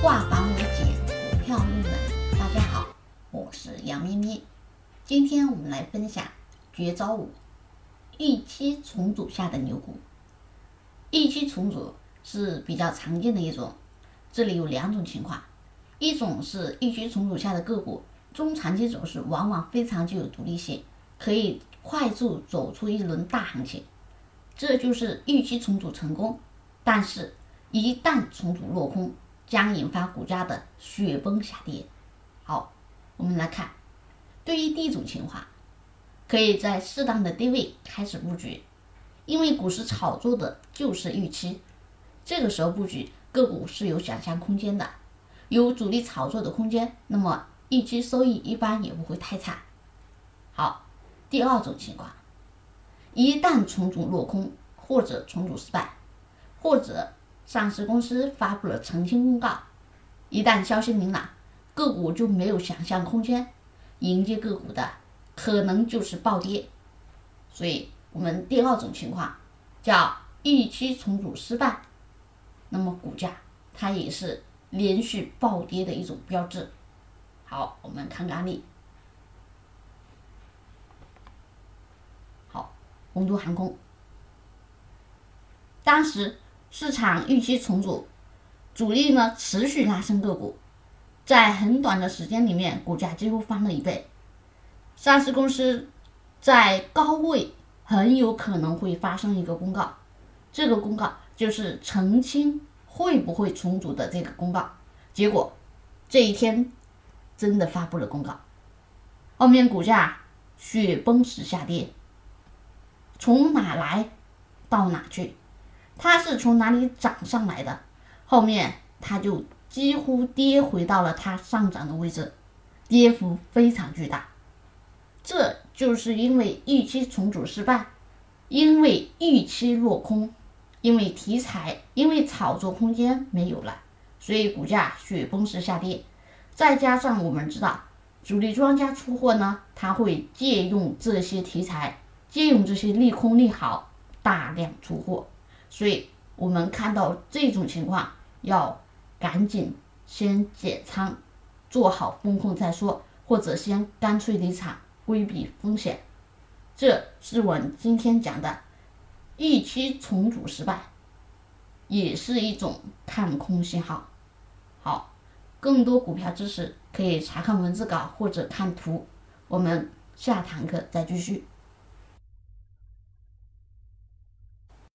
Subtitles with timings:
[0.00, 1.90] 化繁为简，股票入门。
[2.38, 2.86] 大家好，
[3.32, 4.40] 我是杨咩咩。
[5.04, 6.24] 今天我们来分享
[6.72, 7.28] 绝招五：
[8.16, 9.96] 预期重组下的牛股。
[11.10, 11.92] 预期重组
[12.22, 13.74] 是比较常见的一种，
[14.32, 15.42] 这里有两种情况：
[15.98, 18.00] 一种是预期重组下的个股
[18.32, 20.84] 中长期走势往往非常具有独立性，
[21.18, 23.82] 可以快速走出一轮大行情，
[24.56, 26.38] 这就是预期重组成功。
[26.84, 27.34] 但是，
[27.72, 29.12] 一旦重组落空，
[29.48, 31.84] 将引发股价的雪崩下跌。
[32.44, 32.72] 好，
[33.16, 33.70] 我们来看，
[34.44, 35.42] 对于第一种情况，
[36.28, 38.62] 可以在适当的低位开始布局，
[39.24, 41.60] 因为股市炒作的就是预期，
[42.24, 44.88] 这个时候布局个股是有想象空间的，
[45.48, 49.58] 有主力炒作的空间，那么预期收益一般也不会太差。
[50.52, 50.84] 好，
[51.30, 52.10] 第二种情况，
[53.14, 55.90] 一旦重组落空或者重组失败，
[56.60, 57.12] 或者
[57.48, 59.58] 上市公司发布了澄清公告，
[60.28, 61.26] 一旦消息明朗，
[61.72, 63.54] 个股就没有想象空间，
[64.00, 64.86] 迎接个股的
[65.34, 66.68] 可能就是暴跌。
[67.50, 69.34] 所以，我们第二种情况
[69.82, 71.80] 叫预期重组失败，
[72.68, 73.34] 那么股价
[73.72, 76.70] 它也是连续暴跌的一种标志。
[77.46, 78.62] 好，我们看个案例。
[82.48, 82.70] 好，
[83.14, 83.74] 洪都航空，
[85.82, 86.38] 当时。
[86.70, 88.06] 市场预期重组，
[88.74, 90.56] 主力呢持续拉升个股，
[91.24, 94.06] 在很短的时间里面，股价几乎翻了一倍。
[94.96, 95.88] 上市公司
[96.40, 97.52] 在高位
[97.84, 99.94] 很有可能会发生一个公告，
[100.52, 104.70] 这个公告就是澄清会不会重组的这个公告。
[105.14, 105.52] 结果
[106.08, 106.70] 这一天
[107.36, 108.38] 真的发布了公告，
[109.36, 110.18] 后面股价
[110.56, 111.88] 雪崩式下跌，
[113.18, 114.10] 从哪来
[114.68, 115.34] 到哪去。
[115.98, 117.80] 它是从哪里涨上来的？
[118.24, 122.32] 后面它就几乎跌回到了它上涨的位置，
[122.86, 124.28] 跌幅非常巨大。
[125.22, 127.86] 这就是因为预期重组失败，
[128.48, 130.32] 因为预期落空，
[130.80, 133.76] 因为题材，因为炒作空间没有了，
[134.20, 136.02] 所以股价雪崩式下跌。
[136.54, 137.78] 再加上我们知道，
[138.22, 141.98] 主力庄家出货呢，他会借用这些题材，
[142.28, 143.90] 借用这些利空利好，
[144.22, 145.26] 大量出货。
[145.70, 148.10] 所以，我们看到这种情况，
[148.42, 148.80] 要
[149.18, 151.14] 赶紧先减仓，
[151.68, 156.00] 做好风控再说，或者先干脆离场，规避风险。
[156.76, 158.58] 这是我们今天讲的
[159.36, 160.80] 预期重组失败，
[161.88, 164.08] 也是一种看空信号。
[164.80, 165.12] 好，
[165.60, 169.06] 更多股票知识可以查看文字稿或者看图。
[169.48, 171.44] 我们下堂课再继续。